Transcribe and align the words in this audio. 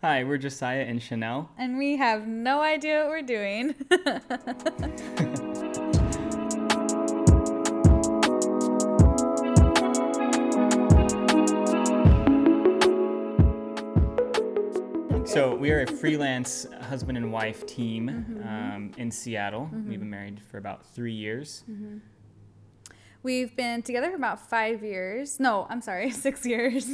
Hi, 0.00 0.22
we're 0.22 0.38
Josiah 0.38 0.82
and 0.82 1.02
Chanel. 1.02 1.50
And 1.58 1.76
we 1.76 1.96
have 1.96 2.28
no 2.28 2.60
idea 2.60 3.00
what 3.00 3.08
we're 3.08 3.22
doing. 3.22 3.74
So 15.28 15.54
we 15.54 15.70
are 15.70 15.82
a 15.82 15.86
freelance 15.86 16.66
husband 16.80 17.18
and 17.18 17.30
wife 17.30 17.66
team 17.66 18.08
mm-hmm. 18.08 18.48
um, 18.48 18.92
in 18.96 19.10
Seattle. 19.10 19.68
We've 19.70 19.82
mm-hmm. 19.82 19.90
been 19.90 20.10
married 20.10 20.40
for 20.40 20.58
about 20.58 20.84
three 20.86 21.12
years. 21.12 21.64
Mm-hmm. 21.70 21.98
We've 23.22 23.54
been 23.56 23.82
together 23.82 24.10
for 24.10 24.16
about 24.16 24.48
five 24.48 24.82
years. 24.82 25.40
No, 25.40 25.66
I'm 25.68 25.80
sorry, 25.80 26.10
six 26.26 26.46
years. 26.46 26.86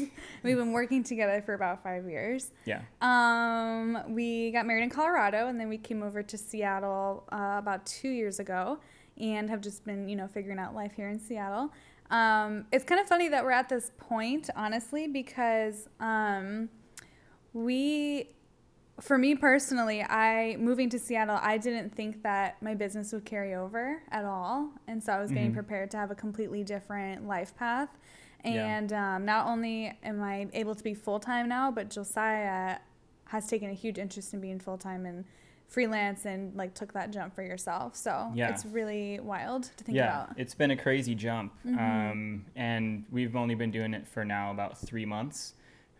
We've 0.42 0.56
been 0.56 0.72
working 0.72 1.04
together 1.04 1.42
for 1.42 1.54
about 1.54 1.82
five 1.82 2.08
years. 2.08 2.50
Yeah. 2.64 2.80
Um, 3.02 4.02
we 4.08 4.50
got 4.50 4.66
married 4.66 4.84
in 4.84 4.90
Colorado 4.90 5.48
and 5.48 5.60
then 5.60 5.68
we 5.68 5.78
came 5.78 6.02
over 6.02 6.22
to 6.22 6.38
Seattle 6.38 7.24
uh, 7.30 7.56
about 7.58 7.84
two 7.84 8.08
years 8.08 8.38
ago 8.38 8.78
and 9.18 9.50
have 9.50 9.60
just 9.60 9.84
been, 9.84 10.08
you 10.08 10.16
know, 10.16 10.26
figuring 10.26 10.58
out 10.58 10.74
life 10.74 10.92
here 10.96 11.08
in 11.08 11.20
Seattle. 11.20 11.70
Um, 12.10 12.66
it's 12.72 12.84
kind 12.84 13.00
of 13.00 13.06
funny 13.06 13.28
that 13.28 13.44
we're 13.44 13.50
at 13.50 13.68
this 13.68 13.92
point, 13.98 14.50
honestly, 14.56 15.06
because 15.06 15.88
um, 16.00 16.68
we, 17.52 18.33
for 19.00 19.18
me 19.18 19.34
personally, 19.34 20.02
I 20.02 20.56
moving 20.58 20.88
to 20.90 20.98
Seattle, 20.98 21.38
I 21.42 21.58
didn't 21.58 21.94
think 21.94 22.22
that 22.22 22.60
my 22.62 22.74
business 22.74 23.12
would 23.12 23.24
carry 23.24 23.54
over 23.54 24.02
at 24.10 24.24
all, 24.24 24.70
and 24.86 25.02
so 25.02 25.12
I 25.12 25.20
was 25.20 25.30
getting 25.30 25.50
Mhm. 25.50 25.54
prepared 25.54 25.90
to 25.92 25.96
have 25.96 26.10
a 26.10 26.14
completely 26.14 26.62
different 26.64 27.26
life 27.26 27.56
path. 27.56 27.88
Yeah. 28.44 28.50
And 28.76 28.92
um, 28.92 29.24
not 29.24 29.46
only 29.46 29.98
am 30.02 30.22
I 30.22 30.48
able 30.52 30.74
to 30.74 30.84
be 30.84 30.94
full 30.94 31.18
time 31.18 31.48
now, 31.48 31.70
but 31.70 31.90
Josiah 31.90 32.78
has 33.26 33.46
taken 33.46 33.70
a 33.70 33.72
huge 33.74 33.98
interest 33.98 34.34
in 34.34 34.40
being 34.40 34.60
full 34.60 34.76
time 34.78 35.06
and 35.06 35.24
freelance 35.66 36.24
and 36.26 36.54
like 36.54 36.74
took 36.74 36.92
that 36.92 37.10
jump 37.10 37.34
for 37.34 37.42
yourself. 37.42 37.96
So 37.96 38.30
Yeah. 38.34 38.50
it's 38.50 38.64
really 38.66 39.18
wild 39.18 39.64
to 39.78 39.82
think 39.84 39.96
yeah, 39.96 40.04
about. 40.08 40.30
Mm-hmm. 40.32 40.40
it's 40.42 40.54
been 40.54 40.70
a 40.70 40.76
crazy 40.76 41.14
jump. 41.14 41.52
Um, 41.66 42.44
and 42.54 43.06
we've 43.10 43.34
only 43.34 43.54
been 43.54 43.70
doing 43.70 43.94
it 43.94 44.06
for 44.06 44.24
now 44.26 44.50
about 44.52 44.76
three 44.78 45.06
months 45.06 45.54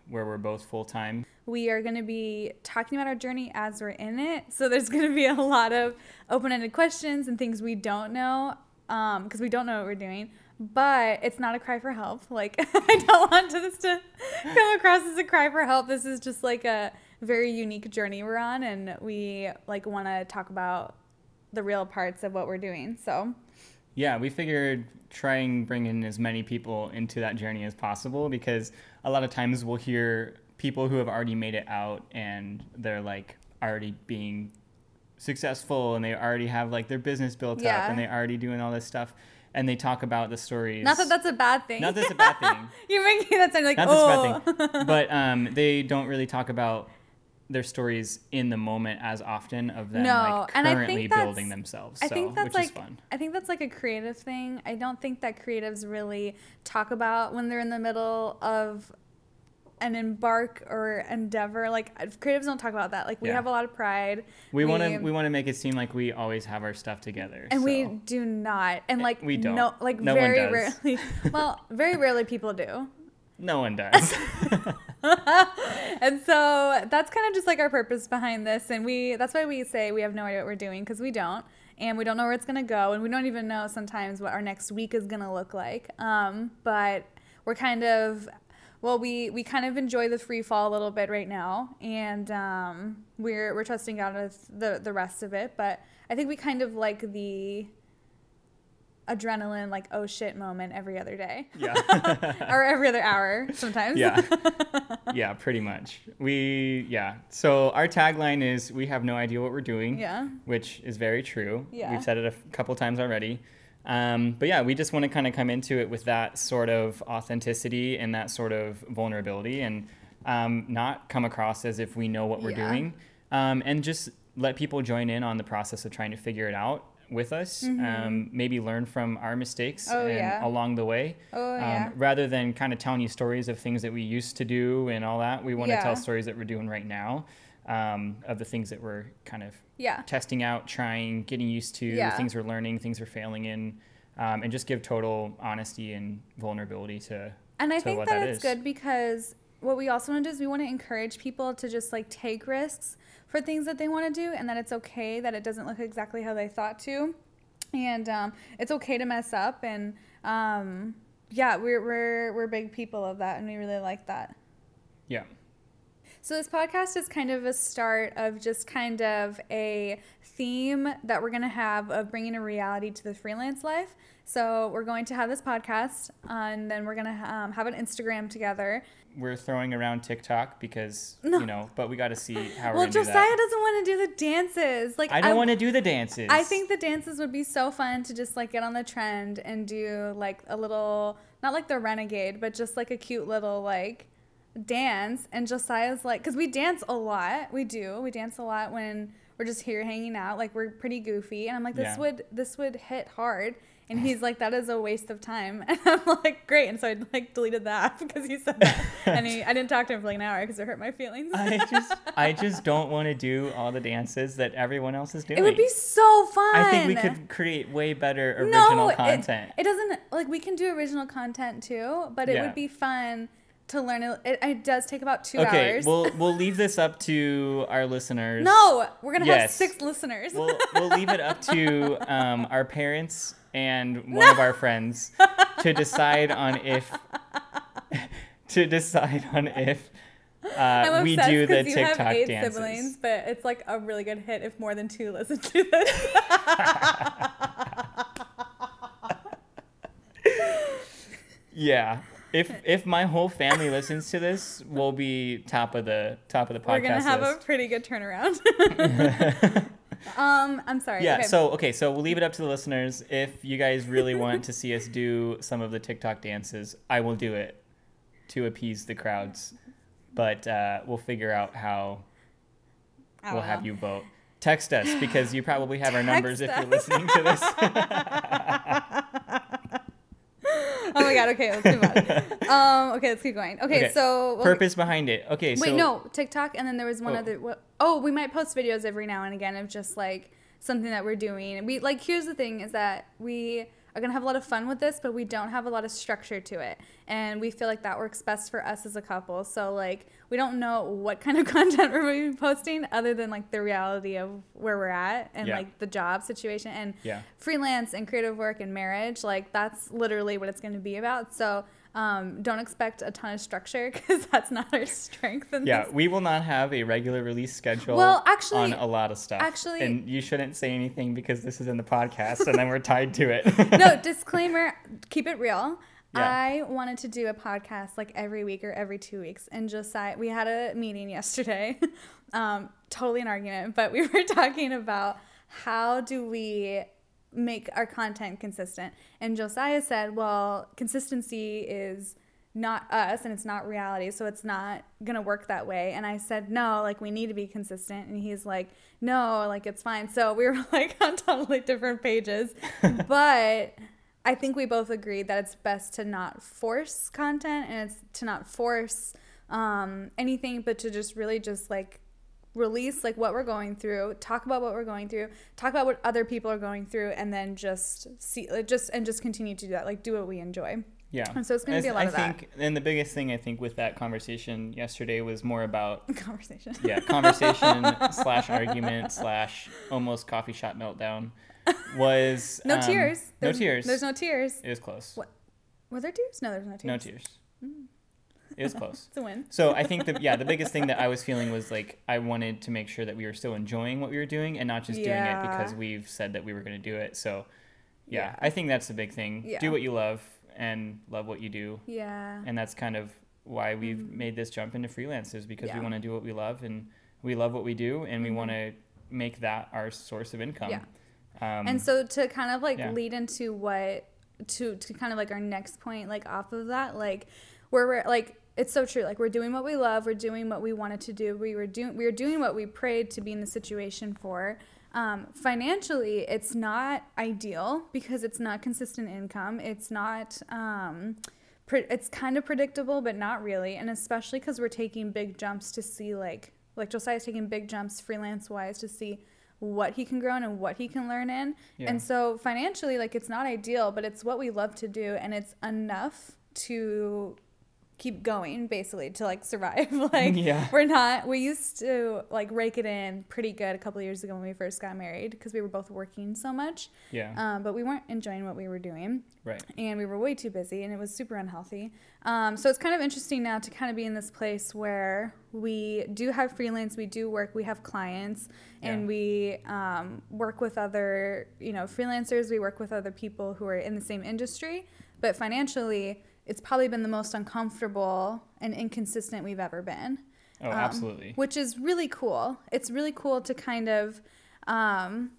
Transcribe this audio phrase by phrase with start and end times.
[0.09, 1.25] where we're both full time.
[1.47, 4.45] We are going to be talking about our journey as we're in it.
[4.51, 5.95] So there's going to be a lot of
[6.31, 8.55] open ended questions and things we don't know
[8.89, 10.31] um, because we don't know what we're doing.
[10.61, 12.23] But it's not a cry for help.
[12.31, 14.01] Like, I don't want this to
[14.43, 15.89] come across as a cry for help.
[15.89, 18.63] This is just like a very unique journey we're on.
[18.63, 20.95] And we like want to talk about
[21.53, 22.97] the real parts of what we're doing.
[23.05, 23.35] So,
[23.95, 28.73] Yeah, we figured trying bringing in as many people into that journey as possible because
[29.05, 33.01] a lot of times we'll hear people who have already made it out and they're
[33.01, 34.51] like already being
[35.17, 38.73] successful and they already have like their business built up and they're already doing all
[38.73, 39.15] this stuff
[39.55, 40.85] and they talk about the stories.
[40.85, 41.81] not that that's a bad thing.
[41.81, 42.69] Not that it's a bad thing.
[42.89, 44.23] You're making that sound like, Not oh.
[44.23, 44.87] that it's a bad thing.
[44.87, 46.91] But um, they don't really talk about
[47.51, 51.07] their stories in the moment as often of them No, like and I think currently
[51.09, 52.01] building themselves.
[52.03, 52.99] I so, think that's which like is fun.
[53.13, 54.63] I think that's like a creative thing.
[54.65, 58.91] I don't think that creatives really talk about when they're in the middle of
[59.81, 61.69] an embark or endeavor.
[61.69, 63.07] Like uh, creatives don't talk about that.
[63.07, 63.35] Like we Yeah.
[63.35, 64.25] have a lot of pride.
[64.53, 67.01] We want to we want to make it seem like we always have our stuff
[67.03, 67.49] together.
[67.51, 68.83] and we do not.
[68.89, 69.55] And eh, like we don't.
[69.57, 70.99] No, like No very rarely.
[71.31, 72.89] Well, very rarely people do.
[73.39, 74.15] no one does.
[75.05, 78.71] and so that's kind of just like our purpose behind this.
[78.71, 81.11] And we that's why we say we have no idea what we're doing because we
[81.11, 81.45] don't.
[81.77, 82.93] And we don't know where it's going to go.
[82.93, 85.91] And we don't even know sometimes what our next week is going to look like.
[85.99, 87.05] Um, but
[87.45, 88.29] we're kind of
[88.81, 91.77] well we we kind of enjoy the free fall a little bit right now.
[91.81, 95.53] And um, we're we're trusting god with the the rest of it.
[95.57, 97.67] But i think we kind of like the
[99.09, 101.75] adrenaline like oh shit moment every other day yeah.
[102.51, 104.21] or every other hour sometimes yeah.
[105.15, 106.01] Yeah, pretty much.
[106.19, 107.17] We yeah.
[107.29, 109.99] So our tagline is we have no idea what we're doing.
[109.99, 111.67] yeah Which is very true.
[111.71, 111.93] Yeah.
[111.93, 113.39] We've said it a f- couple times already.
[113.87, 116.69] Um, but yeah, we just want to kind of come into it with that sort
[116.69, 119.87] of authenticity and that sort of vulnerability and
[120.27, 122.69] um, not come across as if we know what we're Yeah.
[122.71, 122.95] doing
[123.31, 126.55] um, and just let people join in on the process of trying to figure it
[126.55, 127.63] out with us.
[127.65, 129.97] Um, maybe learn from our mistakes Mm-hmm.
[129.97, 130.47] Oh, and yeah.
[130.47, 131.17] along the way.
[131.33, 131.91] Oh, um, yeah.
[131.97, 135.05] Rather than kind of telling you stories of things that we used to do and
[135.05, 135.83] all that, we want to Yeah.
[135.83, 137.27] tell stories that we're doing right now
[137.67, 141.87] um, of the things that we're kind of yeah testing out, trying, getting used to,
[141.87, 142.11] Yeah.
[142.17, 143.79] things we're learning, things we're failing in,
[144.19, 147.33] um, and just give total honesty and vulnerability to.
[147.59, 148.43] And I to think that, that it's is.
[148.43, 149.35] good because
[149.65, 152.09] what we also want to do is we want to encourage people to just like
[152.11, 152.97] take risks
[153.27, 155.79] for things that they want to do and that it's okay that it doesn't look
[155.79, 157.15] exactly how they thought to.
[157.73, 159.65] And um, it's okay to mess up.
[159.65, 160.95] And um,
[161.31, 164.37] yeah, we're, we're, we're big people of that and we really like that.
[165.09, 165.25] Yeah.
[166.27, 171.21] So this podcast is kind of a start of just kind of a theme that
[171.21, 173.95] we're going to have of bringing a reality to the freelance life.
[174.25, 177.67] So we're going to have this podcast, uh, and then we're going to um, have
[177.67, 178.83] an Instagram together.
[179.19, 181.41] We're throwing around TikTok because, No.
[181.41, 183.37] you know, but we got to see how we're Well, going to do Josiah that.
[183.37, 184.97] doesn't want to do the dances.
[184.97, 186.29] Like I don't want to do the dances.
[186.31, 189.41] I think the dances would be so fun to just like get on the trend
[189.41, 193.61] and do like a little, not like the renegade, but just like a cute little
[193.61, 194.07] like
[194.67, 195.29] dance.
[195.33, 197.53] And Josiah's like, because we dance a lot.
[197.53, 198.01] We do.
[198.01, 200.39] We dance a lot when we're just here hanging out.
[200.39, 201.49] Like we're pretty goofy.
[201.49, 201.99] And I'm like, this Yeah.
[201.99, 203.55] would this would hit hard.
[203.91, 205.63] And he's like, that is a waste of time.
[205.69, 206.69] And I'm like, great.
[206.69, 208.83] And so I like deleted that because he said that.
[209.05, 210.91] and he, I didn't talk to him for like an hour because it hurt my
[210.93, 211.33] feelings.
[211.35, 215.25] I just, I just don't want to do all the dances that everyone else is
[215.25, 215.39] doing.
[215.39, 216.55] it would be so fun.
[216.57, 219.53] I think we could create way better original it- content.
[219.59, 222.43] It, doesn't like we can do original content too, but it Yeah.
[222.47, 223.29] would be fun
[223.69, 224.21] to learn it.
[224.25, 225.87] It, it does take about two Okay, hours.
[225.87, 228.45] we'll we'll leave this up to our listeners.
[228.45, 230.33] no, we're gonna have six listeners.
[230.35, 235.13] We'll we'll leave it up to um, our parents and one of our friends
[235.61, 236.91] to decide on if
[238.49, 239.91] to decide on if
[240.45, 242.55] uh, I'm we do the you have TikTok eight dances.
[242.55, 246.07] siblings, but it's like a really good hit if more than two listen to this.
[251.53, 252.01] Yeah.
[252.35, 256.55] If if my whole family listens to this, we'll be top of the top of
[256.55, 258.41] the podcast We're gonna have a pretty good turnaround.
[260.17, 261.05] um, I'm sorry.
[261.05, 261.19] yeah.
[261.19, 261.27] okay.
[261.29, 261.71] So okay.
[261.71, 263.05] So we'll leave it up to the listeners.
[263.09, 266.99] If you guys really want to see us do some of the TikTok dances, I
[267.03, 267.63] will do it
[268.31, 269.55] to appease the crowds.
[270.13, 272.03] But uh, we'll figure out how
[273.33, 274.03] we'll have you vote.
[274.41, 277.41] Text us because you probably have our numbers if you're listening to this.
[280.97, 281.29] Oh my god.
[281.31, 282.49] Okay, let's move on.
[282.91, 283.59] Um, okay, let's keep going.
[283.61, 285.27] Okay, Okay, so well, Purpose behind it.
[285.31, 285.51] Okay.
[285.57, 287.19] Wait, so no, TikTok, and then there was one Oh.
[287.19, 287.39] other.
[287.41, 290.31] What, oh, we might post videos every now and again of just like
[290.61, 291.65] something that we're doing.
[291.67, 294.67] We like here's the thing is that we are gonna have a lot of fun
[294.67, 297.69] with this, but we don't have a lot of structure to it, and we feel
[297.69, 299.45] like that works best for us as a couple.
[299.45, 303.15] So like we don't know what kind of content we're going to be posting other
[303.15, 305.57] than like the reality of where we're at and Yeah.
[305.59, 307.23] like the job situation and Yeah.
[307.37, 311.33] freelance and creative work and marriage like that's literally what it's going to be about
[311.35, 311.65] so
[311.95, 315.93] um, don't expect a ton of structure because that's not our strength in Yeah, this.
[315.93, 319.41] we will not have a regular release schedule Well, actually- on a lot of stuff.
[319.43, 322.79] actually- and you shouldn't say anything because this is in the podcast, and then we're
[322.81, 323.47] tied to it.
[323.79, 324.75] no disclaimer
[325.11, 325.79] keep it real
[326.15, 326.29] Yeah.
[326.29, 330.17] i wanted to do a podcast like every week or every two weeks and josiah
[330.19, 331.79] we had a meeting yesterday
[332.33, 335.19] um, totally an argument but we were talking about
[335.49, 336.83] how do we
[337.35, 338.93] make our content consistent.
[339.21, 342.17] And josiah said well consistency is
[342.57, 345.93] not us and it's not reality so it's not gonna work that way.
[345.93, 348.09] And i said no like we need to be consistent.
[348.09, 348.71] And he's like
[349.01, 350.09] no like it's fine.
[350.09, 352.55] So we were like on totally different pages.
[353.09, 353.77] But
[354.27, 358.25] i think we both agreed that it's best to not force content and it's to
[358.25, 359.13] not force
[359.51, 362.01] um, anything but to just really just like
[362.55, 366.01] release like what we're going through talk about what we're going through talk about what
[366.05, 369.73] other people are going through and then just see just and just continue to do
[369.73, 372.05] that like do what we enjoy yeah, And so it's gonna be a lot I
[372.07, 372.39] of that.
[372.41, 376.75] think, and the biggest thing I think with that conversation yesterday was more about conversation
[376.83, 381.31] yeah, conversation slash argument slash almost coffee shop meltdown
[381.97, 383.87] was no um, tears No tears.
[383.87, 385.13] there's no tears It was close.
[385.15, 385.29] What?
[385.91, 387.25] were there tears no there's no tears No tears.
[388.57, 389.07] It was close.
[389.09, 391.51] it's a win So I think that yeah, the biggest thing that I was feeling
[391.51, 394.27] was like I wanted to make sure that we were still enjoying what we were
[394.27, 396.97] doing and not just doing it because we've said that we were going to do
[396.97, 397.17] it.
[397.17, 397.47] So
[398.07, 398.37] yeah, Yeah.
[398.41, 399.43] I think that's the big thing.
[399.47, 399.59] Yeah.
[399.61, 400.23] Do what you love
[400.57, 401.81] and love what you do.
[401.87, 403.11] yeah And that's kind of
[403.43, 405.83] why we've made this jump into freelance is because we Mm-hmm.
[405.83, 406.87] Want to do what we love and
[407.23, 408.35] we love what we do and we Mhm.
[408.37, 408.73] want to
[409.11, 410.71] make that our source of income.
[410.71, 410.81] Yeah.
[411.41, 412.93] Um, and so to kind of like yeah.
[412.93, 414.09] lead into what
[414.49, 417.27] to to kind of like our next point like off of that like
[417.75, 420.63] where we're like it's so true like we're doing what we love we're doing what
[420.63, 423.33] we wanted to do we were doing we were doing what we prayed to be
[423.33, 424.59] in the situation for
[424.93, 431.17] um, financially it's not ideal because it's not consistent income it's not um,
[431.67, 435.73] pre- it's kind of predictable but not really and especially because we're taking big jumps
[435.73, 439.19] to see like like josiah's taking big jumps freelance wise to see
[439.59, 441.91] what he can grow in and what he can learn in Yeah.
[441.91, 445.35] and so financially like it's not ideal but it's what we love to do and
[445.35, 447.37] it's enough to
[447.97, 450.67] keep going basically to like survive like Yeah.
[450.73, 454.25] we're not we used to like rake it in pretty good a couple of years
[454.25, 457.33] ago when we first got married because we were both working so much yeah.
[457.37, 459.63] um, but we weren't enjoying what we were doing right.
[459.79, 461.93] and we were way too busy and it was super unhealthy
[462.27, 465.35] um, so it's kind of interesting now to kind of be in this place where
[465.53, 468.49] we do have freelance we do work we have clients
[468.83, 469.07] and Yeah.
[469.07, 473.79] we um, work with other you know freelancers we work with other people who are
[473.79, 474.89] in the same industry
[475.21, 480.19] but financially it's probably been the most uncomfortable and inconsistent we've ever been
[480.61, 481.33] Oh, um, absolutely.
[481.37, 482.59] which is really cool.
[482.73, 484.21] It's really cool to kind of
[484.67, 485.33] um,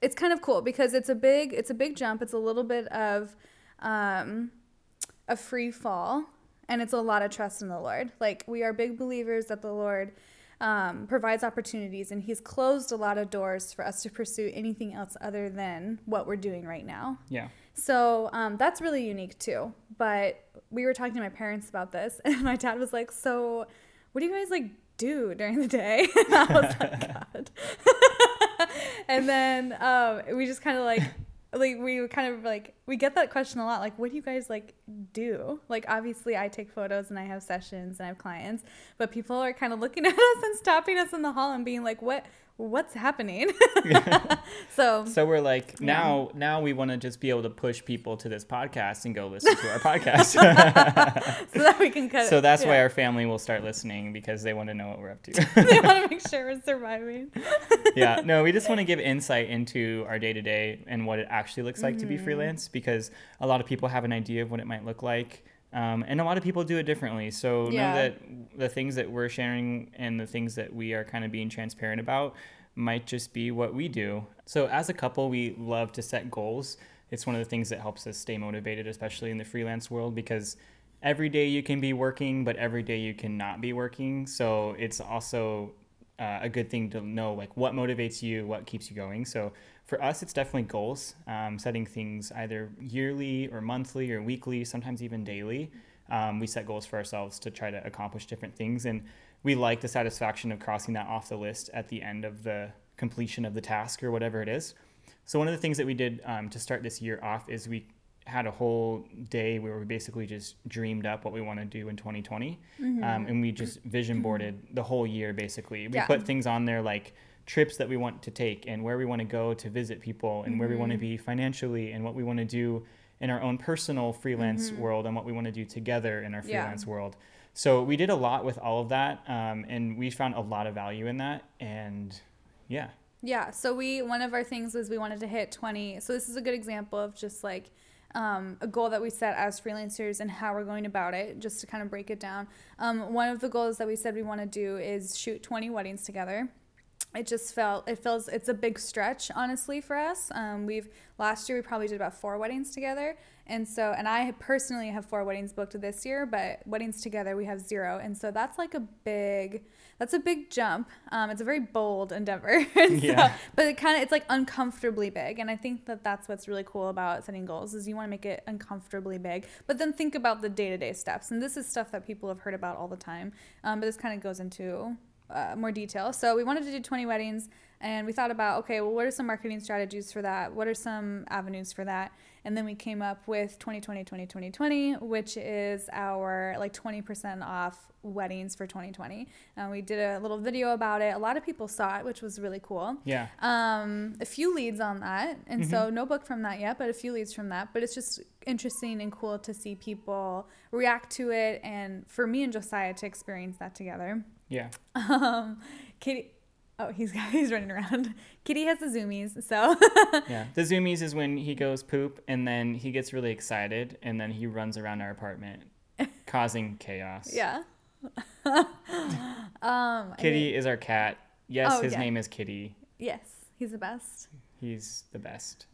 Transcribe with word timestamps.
it's 0.00 0.14
kind 0.14 0.32
of 0.32 0.40
cool 0.40 0.62
because 0.62 0.94
it's 0.94 1.08
a 1.08 1.14
big 1.14 1.52
it's 1.52 1.70
a 1.70 1.74
big 1.74 1.96
jump. 1.96 2.22
It's 2.22 2.32
a 2.32 2.38
little 2.38 2.64
bit 2.64 2.86
of 2.88 3.34
um, 3.80 4.50
a 5.28 5.36
free 5.36 5.70
fall 5.70 6.24
and 6.68 6.80
it's 6.82 6.92
a 6.92 7.00
lot 7.00 7.22
of 7.22 7.30
trust 7.30 7.62
in 7.62 7.68
the 7.68 7.78
Lord. 7.80 8.12
Like 8.20 8.44
we 8.46 8.62
are 8.62 8.72
big 8.72 8.96
believers 8.98 9.46
that 9.46 9.60
the 9.62 9.72
Lord 9.72 10.12
um, 10.60 11.06
provides 11.06 11.44
opportunities 11.44 12.10
and 12.10 12.22
he's 12.22 12.40
closed 12.40 12.92
a 12.92 12.96
lot 12.96 13.18
of 13.18 13.30
doors 13.30 13.72
for 13.72 13.84
us 13.86 14.02
to 14.02 14.10
pursue 14.10 14.50
anything 14.54 14.94
else 14.94 15.16
other 15.20 15.50
than 15.50 16.00
what 16.06 16.26
we're 16.26 16.36
doing 16.36 16.64
right 16.64 16.86
now. 16.86 17.18
Yeah. 17.28 17.48
So 17.74 18.30
um, 18.32 18.56
that's 18.56 18.80
really 18.80 19.06
unique 19.06 19.38
too. 19.38 19.72
But 19.98 20.42
we 20.70 20.84
were 20.84 20.94
talking 20.94 21.14
to 21.14 21.20
my 21.20 21.28
parents 21.28 21.68
about 21.68 21.92
this, 21.92 22.20
and 22.24 22.42
my 22.42 22.56
dad 22.56 22.78
was 22.78 22.92
like, 22.92 23.12
"So, 23.12 23.66
what 24.12 24.20
do 24.20 24.26
you 24.26 24.32
guys 24.32 24.50
like 24.50 24.70
do 24.96 25.34
during 25.34 25.60
the 25.60 25.68
day?" 25.68 26.08
And 26.16 26.34
I 26.34 26.44
was 26.44 26.74
like, 26.80 27.00
"God." 27.34 27.50
and 29.08 29.28
then 29.28 29.76
um, 29.80 30.22
we 30.36 30.46
just 30.46 30.62
kind 30.62 30.78
of 30.78 30.84
like 30.84 31.02
like 31.52 31.78
we 31.78 32.06
kind 32.08 32.34
of 32.34 32.44
like 32.44 32.74
we 32.86 32.96
get 32.96 33.14
that 33.14 33.30
question 33.30 33.60
a 33.60 33.64
lot 33.64 33.80
like 33.80 33.98
what 33.98 34.10
do 34.10 34.16
you 34.16 34.22
guys 34.22 34.50
like 34.50 34.74
do? 35.12 35.60
Like 35.68 35.84
obviously 35.88 36.36
i 36.36 36.48
take 36.48 36.70
photos 36.70 37.10
and 37.10 37.18
i 37.18 37.24
have 37.24 37.42
sessions 37.42 37.98
and 37.98 38.06
i 38.06 38.08
have 38.08 38.18
clients 38.18 38.64
but 38.98 39.10
people 39.10 39.36
are 39.36 39.52
kind 39.52 39.72
of 39.72 39.80
looking 39.80 40.04
at 40.06 40.12
us 40.12 40.42
and 40.42 40.56
stopping 40.56 40.98
us 40.98 41.12
in 41.12 41.22
the 41.22 41.32
hall 41.32 41.52
and 41.52 41.64
being 41.64 41.82
like 41.82 42.02
what 42.02 42.26
what's 42.58 42.94
happening 42.94 43.52
so 44.74 45.04
so 45.04 45.26
we're 45.26 45.40
like 45.40 45.78
now 45.80 46.30
yeah. 46.32 46.38
now 46.38 46.60
we 46.60 46.72
want 46.72 46.90
to 46.90 46.96
just 46.96 47.20
be 47.20 47.28
able 47.28 47.42
to 47.42 47.50
push 47.50 47.84
people 47.84 48.16
to 48.16 48.30
this 48.30 48.46
podcast 48.46 49.04
and 49.04 49.14
go 49.14 49.26
listen 49.26 49.54
to 49.54 49.72
our 49.72 49.78
podcast 49.78 50.24
so 51.52 51.58
that 51.58 51.76
we 51.78 51.90
can 51.90 52.08
cut 52.08 52.26
so 52.28 52.40
that's 52.40 52.62
yeah. 52.62 52.68
why 52.68 52.80
our 52.80 52.88
family 52.88 53.26
will 53.26 53.38
start 53.38 53.62
listening 53.62 54.10
because 54.10 54.42
they 54.42 54.54
want 54.54 54.68
to 54.68 54.74
know 54.74 54.88
what 54.88 54.98
we're 54.98 55.10
up 55.10 55.22
to 55.22 55.32
they 55.32 55.80
want 55.80 56.02
to 56.02 56.08
make 56.08 56.26
sure 56.28 56.46
we're 56.46 56.62
surviving 56.62 57.30
yeah 57.94 58.22
no 58.24 58.42
we 58.42 58.52
just 58.52 58.68
want 58.70 58.78
to 58.78 58.84
give 58.84 58.98
insight 58.98 59.50
into 59.50 60.06
our 60.08 60.18
day-to-day 60.18 60.82
and 60.86 61.06
what 61.06 61.18
it 61.18 61.26
actually 61.28 61.62
looks 61.62 61.82
like 61.82 61.94
mm-hmm. 61.94 62.00
to 62.00 62.06
be 62.06 62.14
mm-hmm. 62.16 62.24
freelance 62.24 62.68
because 62.68 63.10
a 63.40 63.46
lot 63.46 63.60
of 63.60 63.66
people 63.66 63.88
have 63.88 64.04
an 64.04 64.12
idea 64.12 64.42
of 64.42 64.50
what 64.50 64.60
it 64.60 64.66
might 64.66 64.84
look 64.84 65.02
like 65.02 65.44
um, 65.76 66.06
and 66.08 66.22
a 66.22 66.24
lot 66.24 66.38
of 66.38 66.42
people 66.42 66.64
do 66.64 66.78
it 66.78 66.84
differently. 66.84 67.30
So 67.30 67.70
yeah. 67.70 67.88
know 67.88 67.94
that 67.94 68.58
the 68.58 68.68
things 68.68 68.94
that 68.94 69.10
we're 69.10 69.28
sharing 69.28 69.90
and 69.94 70.18
the 70.18 70.26
things 70.26 70.54
that 70.54 70.74
we 70.74 70.94
are 70.94 71.04
kind 71.04 71.22
of 71.22 71.30
being 71.30 71.50
transparent 71.50 72.00
about 72.00 72.34
might 72.76 73.06
just 73.06 73.34
be 73.34 73.50
what 73.50 73.74
we 73.74 73.86
do. 73.86 74.26
So 74.46 74.68
as 74.68 74.88
a 74.88 74.94
couple, 74.94 75.28
we 75.28 75.54
love 75.58 75.92
to 75.92 76.02
set 76.02 76.30
goals. 76.30 76.78
It's 77.10 77.26
one 77.26 77.36
of 77.36 77.42
the 77.44 77.48
things 77.48 77.68
that 77.68 77.80
helps 77.80 78.06
us 78.06 78.16
stay 78.16 78.38
motivated, 78.38 78.86
especially 78.86 79.30
in 79.30 79.36
the 79.36 79.44
freelance 79.44 79.90
world, 79.90 80.14
because 80.14 80.56
every 81.02 81.28
day 81.28 81.46
you 81.46 81.62
can 81.62 81.78
be 81.78 81.92
working, 81.92 82.42
but 82.42 82.56
every 82.56 82.82
day 82.82 82.98
you 82.98 83.12
cannot 83.12 83.60
be 83.60 83.74
working. 83.74 84.26
So 84.26 84.74
it's 84.78 84.98
also 84.98 85.72
uh, 86.18 86.38
a 86.42 86.48
good 86.48 86.70
thing 86.70 86.88
to 86.90 87.00
know 87.00 87.34
like 87.34 87.56
what 87.56 87.72
motivates 87.72 88.22
you, 88.22 88.46
what 88.46 88.66
keeps 88.66 88.90
you 88.90 88.96
going. 88.96 89.24
So 89.24 89.52
for 89.84 90.02
us, 90.02 90.22
it's 90.22 90.32
definitely 90.32 90.62
goals, 90.62 91.14
um, 91.26 91.58
setting 91.58 91.86
things 91.86 92.32
either 92.32 92.70
yearly 92.80 93.48
or 93.48 93.60
monthly 93.60 94.12
or 94.12 94.22
weekly, 94.22 94.64
sometimes 94.64 95.02
even 95.02 95.24
daily. 95.24 95.70
Um, 96.10 96.40
we 96.40 96.46
set 96.46 96.66
goals 96.66 96.86
for 96.86 96.96
ourselves 96.96 97.38
to 97.40 97.50
try 97.50 97.70
to 97.70 97.84
accomplish 97.86 98.26
different 98.26 98.56
things. 98.56 98.86
And 98.86 99.04
we 99.42 99.54
like 99.54 99.80
the 99.80 99.88
satisfaction 99.88 100.50
of 100.52 100.58
crossing 100.58 100.94
that 100.94 101.06
off 101.06 101.28
the 101.28 101.36
list 101.36 101.70
at 101.72 101.88
the 101.88 102.02
end 102.02 102.24
of 102.24 102.42
the 102.42 102.70
completion 102.96 103.44
of 103.44 103.54
the 103.54 103.60
task 103.60 104.02
or 104.02 104.10
whatever 104.10 104.42
it 104.42 104.48
is. 104.48 104.74
So, 105.24 105.38
one 105.38 105.48
of 105.48 105.52
the 105.52 105.60
things 105.60 105.76
that 105.76 105.86
we 105.86 105.94
did 105.94 106.20
um, 106.24 106.48
to 106.50 106.58
start 106.58 106.82
this 106.82 107.02
year 107.02 107.20
off 107.22 107.48
is 107.48 107.68
we 107.68 107.86
had 108.26 108.46
a 108.46 108.50
whole 108.50 109.04
day 109.30 109.58
where 109.58 109.78
we 109.78 109.84
basically 109.84 110.26
just 110.26 110.56
dreamed 110.68 111.06
up 111.06 111.24
what 111.24 111.32
we 111.32 111.40
want 111.40 111.58
to 111.58 111.64
do 111.64 111.88
in 111.88 111.96
2020. 111.96 112.58
Mm-hmm. 112.80 113.02
Um, 113.02 113.26
and 113.26 113.40
we 113.40 113.52
just 113.52 113.82
vision 113.82 114.20
boarded 114.20 114.60
the 114.74 114.82
whole 114.82 115.06
year 115.06 115.32
basically. 115.32 115.88
We 115.88 115.94
yeah. 115.94 116.06
put 116.06 116.22
things 116.22 116.46
on 116.46 116.64
there 116.64 116.82
like, 116.82 117.14
trips 117.46 117.76
that 117.76 117.88
we 117.88 117.96
want 117.96 118.22
to 118.22 118.30
take 118.30 118.64
and 118.66 118.82
where 118.82 118.98
we 118.98 119.04
want 119.04 119.20
to 119.20 119.24
go 119.24 119.54
to 119.54 119.70
visit 119.70 120.00
people 120.00 120.42
and 120.42 120.52
mm-hmm. 120.52 120.60
where 120.60 120.68
we 120.68 120.76
want 120.76 120.90
to 120.90 120.98
mm-hmm. 120.98 121.12
be 121.12 121.16
financially 121.16 121.92
and 121.92 122.04
what 122.04 122.14
we 122.14 122.22
want 122.22 122.38
to 122.38 122.44
do 122.44 122.84
in 123.20 123.30
our 123.30 123.40
own 123.40 123.56
personal 123.56 124.12
freelance 124.12 124.70
mm-hmm. 124.70 124.82
world 124.82 125.06
and 125.06 125.14
what 125.14 125.24
we 125.24 125.32
want 125.32 125.46
to 125.46 125.52
do 125.52 125.64
together 125.64 126.22
in 126.22 126.34
our 126.34 126.42
freelance 126.42 126.84
yeah. 126.84 126.90
world. 126.90 127.16
So 127.54 127.82
we 127.82 127.96
did 127.96 128.10
a 128.10 128.14
lot 128.14 128.44
with 128.44 128.58
all 128.58 128.82
of 128.82 128.90
that, 128.90 129.22
um, 129.28 129.64
and 129.68 129.96
we 129.96 130.10
found 130.10 130.34
a 130.34 130.40
lot 130.40 130.66
of 130.66 130.74
value 130.74 131.06
in 131.06 131.16
that. 131.18 131.44
And 131.58 132.20
yeah. 132.68 132.88
Yeah. 133.22 133.50
So 133.50 133.72
we 133.74 134.02
one 134.02 134.20
of 134.20 134.34
our 134.34 134.44
things 134.44 134.74
was 134.74 134.90
we 134.90 134.98
wanted 134.98 135.20
to 135.20 135.26
hit 135.26 135.52
twenty. 135.52 135.98
So 136.00 136.12
this 136.12 136.28
is 136.28 136.36
a 136.36 136.42
good 136.42 136.54
example 136.54 136.98
of 136.98 137.14
just 137.14 137.42
like. 137.42 137.70
Um, 138.16 138.56
a 138.62 138.66
goal 138.66 138.88
that 138.90 139.02
we 139.02 139.10
set 139.10 139.36
as 139.36 139.60
freelancers 139.60 140.20
and 140.20 140.30
how 140.30 140.54
we're 140.54 140.64
going 140.64 140.86
about 140.86 141.12
it, 141.12 141.38
just 141.38 141.60
to 141.60 141.66
kind 141.66 141.82
of 141.82 141.90
break 141.90 142.10
it 142.10 142.18
down. 142.18 142.48
Um, 142.78 143.12
one 143.12 143.28
of 143.28 143.40
the 143.40 143.48
goals 143.48 143.76
that 143.76 143.86
we 143.86 143.94
said 143.94 144.14
we 144.14 144.22
want 144.22 144.40
to 144.40 144.46
do 144.46 144.78
is 144.78 145.18
shoot 145.18 145.42
20 145.42 145.68
weddings 145.68 146.02
together 146.02 146.48
it 147.16 147.26
just 147.26 147.54
felt 147.54 147.88
it 147.88 147.98
feels 147.98 148.28
it's 148.28 148.48
a 148.48 148.54
big 148.54 148.78
stretch 148.78 149.30
honestly 149.34 149.80
for 149.80 149.96
us. 149.96 150.30
Um, 150.34 150.66
we've 150.66 150.88
last 151.18 151.48
year 151.48 151.58
we 151.58 151.62
probably 151.62 151.88
did 151.88 151.96
about 151.96 152.14
four 152.14 152.38
weddings 152.38 152.72
together. 152.72 153.16
And 153.48 153.66
so 153.66 153.94
and 153.96 154.08
i 154.08 154.32
personally 154.40 154.88
have 154.88 155.06
four 155.06 155.22
weddings 155.22 155.52
booked 155.52 155.80
this 155.80 156.04
year 156.04 156.26
but 156.26 156.66
weddings 156.66 157.00
together 157.00 157.36
we 157.36 157.44
have 157.44 157.60
zero. 157.60 158.00
And 158.02 158.16
so 158.16 158.30
that's 158.30 158.58
like 158.58 158.74
a 158.74 158.80
big 158.80 159.62
that's 159.98 160.12
a 160.12 160.18
big 160.18 160.50
jump. 160.50 160.90
Um, 161.10 161.30
it's 161.30 161.40
a 161.40 161.44
very 161.44 161.60
bold 161.60 162.12
endeavor. 162.12 162.66
Yeah. 162.76 163.34
but 163.54 163.66
it 163.66 163.76
kind 163.76 163.96
of 163.96 164.02
it's 164.02 164.12
like 164.12 164.24
uncomfortably 164.28 165.10
big. 165.10 165.38
And 165.38 165.50
i 165.50 165.56
think 165.56 165.86
that 165.86 166.04
that's 166.04 166.28
what's 166.28 166.48
really 166.48 166.64
cool 166.64 166.88
about 166.88 167.24
setting 167.24 167.46
goals 167.46 167.72
is 167.74 167.88
you 167.88 167.96
want 167.96 168.06
to 168.06 168.10
make 168.10 168.26
it 168.26 168.42
uncomfortably 168.46 169.18
big. 169.18 169.46
But 169.66 169.78
then 169.78 169.92
think 169.92 170.14
about 170.14 170.42
the 170.42 170.48
day-to-day 170.48 170.92
steps. 170.92 171.30
And 171.30 171.40
this 171.42 171.56
is 171.56 171.66
stuff 171.66 171.90
that 171.92 172.06
people 172.06 172.28
have 172.28 172.40
heard 172.40 172.54
about 172.54 172.76
all 172.76 172.88
the 172.88 172.96
time. 172.96 173.32
Um, 173.64 173.80
but 173.80 173.86
this 173.86 173.96
kind 173.96 174.14
of 174.14 174.22
goes 174.22 174.40
into 174.40 174.96
uh, 175.30 175.54
more 175.56 175.72
detail. 175.72 176.12
So 176.12 176.36
we 176.36 176.44
wanted 176.44 176.64
to 176.64 176.70
do 176.70 176.80
20 176.80 177.06
weddings 177.06 177.48
and 177.80 178.06
we 178.06 178.12
thought 178.12 178.30
about, 178.30 178.60
okay, 178.60 178.80
well, 178.80 178.92
what 178.92 179.06
are 179.06 179.10
some 179.10 179.26
marketing 179.26 179.60
strategies 179.60 180.12
for 180.12 180.22
that? 180.22 180.52
What 180.52 180.66
are 180.66 180.74
some 180.74 181.24
avenues 181.28 181.72
for 181.72 181.84
that? 181.84 182.12
And 182.44 182.56
then 182.56 182.64
we 182.64 182.74
came 182.74 183.02
up 183.02 183.26
with 183.26 183.58
2020, 183.58 184.04
2020, 184.04 184.50
20, 184.50 184.92
which 184.94 185.36
is 185.36 185.88
our 185.92 186.54
like 186.58 186.72
20% 186.72 187.44
off 187.44 187.90
weddings 188.02 188.54
for 188.54 188.66
2020. 188.66 189.26
And 189.56 189.70
we 189.70 189.82
did 189.82 189.98
a 189.98 190.20
little 190.20 190.38
video 190.38 190.72
about 190.72 191.02
it. 191.02 191.14
A 191.14 191.18
lot 191.18 191.36
of 191.36 191.44
people 191.44 191.66
saw 191.66 191.98
it, 191.98 192.04
which 192.04 192.22
was 192.22 192.38
really 192.38 192.60
cool. 192.62 192.96
Yeah. 193.04 193.26
Um, 193.40 194.14
a 194.20 194.24
few 194.24 194.54
leads 194.54 194.80
on 194.80 195.00
that. 195.00 195.38
And 195.48 195.62
mm-hmm. 195.62 195.70
so 195.70 195.90
no 195.90 196.06
book 196.06 196.24
from 196.24 196.42
that 196.42 196.60
yet, 196.60 196.78
but 196.78 196.88
a 196.88 196.92
few 196.94 197.12
leads 197.12 197.32
from 197.32 197.48
that. 197.48 197.70
But 197.72 197.82
it's 197.82 197.94
just 197.94 198.22
interesting 198.46 199.02
and 199.02 199.10
cool 199.10 199.38
to 199.40 199.52
see 199.52 199.74
people 199.74 200.48
react 200.70 201.10
to 201.16 201.32
it 201.32 201.60
and 201.64 202.08
for 202.08 202.28
me 202.28 202.44
and 202.44 202.52
Josiah 202.52 202.94
to 202.94 203.06
experience 203.06 203.58
that 203.58 203.74
together. 203.74 204.24
Yeah. 204.48 204.70
Um, 204.96 205.60
Kitty. 205.98 206.30
Oh, 206.78 206.92
he's 206.92 207.12
he's 207.30 207.52
running 207.52 207.70
around. 207.70 208.14
Kitty 208.44 208.64
has 208.64 208.78
the 208.78 208.86
zoomies, 208.86 209.42
so. 209.42 209.76
yeah, 210.28 210.46
the 210.54 210.62
zoomies 210.62 211.02
is 211.02 211.14
when 211.14 211.36
he 211.36 211.54
goes 211.54 211.82
poop 211.82 212.22
and 212.28 212.46
then 212.46 212.74
he 212.74 212.90
gets 212.90 213.12
really 213.12 213.30
excited 213.30 213.98
and 214.02 214.20
then 214.20 214.30
he 214.30 214.46
runs 214.46 214.76
around 214.76 215.00
our 215.00 215.10
apartment, 215.10 215.62
causing 216.26 216.76
chaos. 216.78 217.30
Yeah. 217.32 217.62
um, 219.62 220.12
Kitty 220.18 220.54
is 220.54 220.66
our 220.66 220.76
cat. 220.76 221.16
Yes, 221.48 221.72
oh, 221.74 221.82
his 221.82 221.94
yeah. 221.94 222.00
name 222.00 222.16
is 222.16 222.28
Kitty. 222.28 222.76
Yes, 222.98 223.46
he's 223.58 223.70
the 223.70 223.78
best. 223.78 224.28
He's 224.60 225.04
the 225.12 225.18
best. 225.18 225.66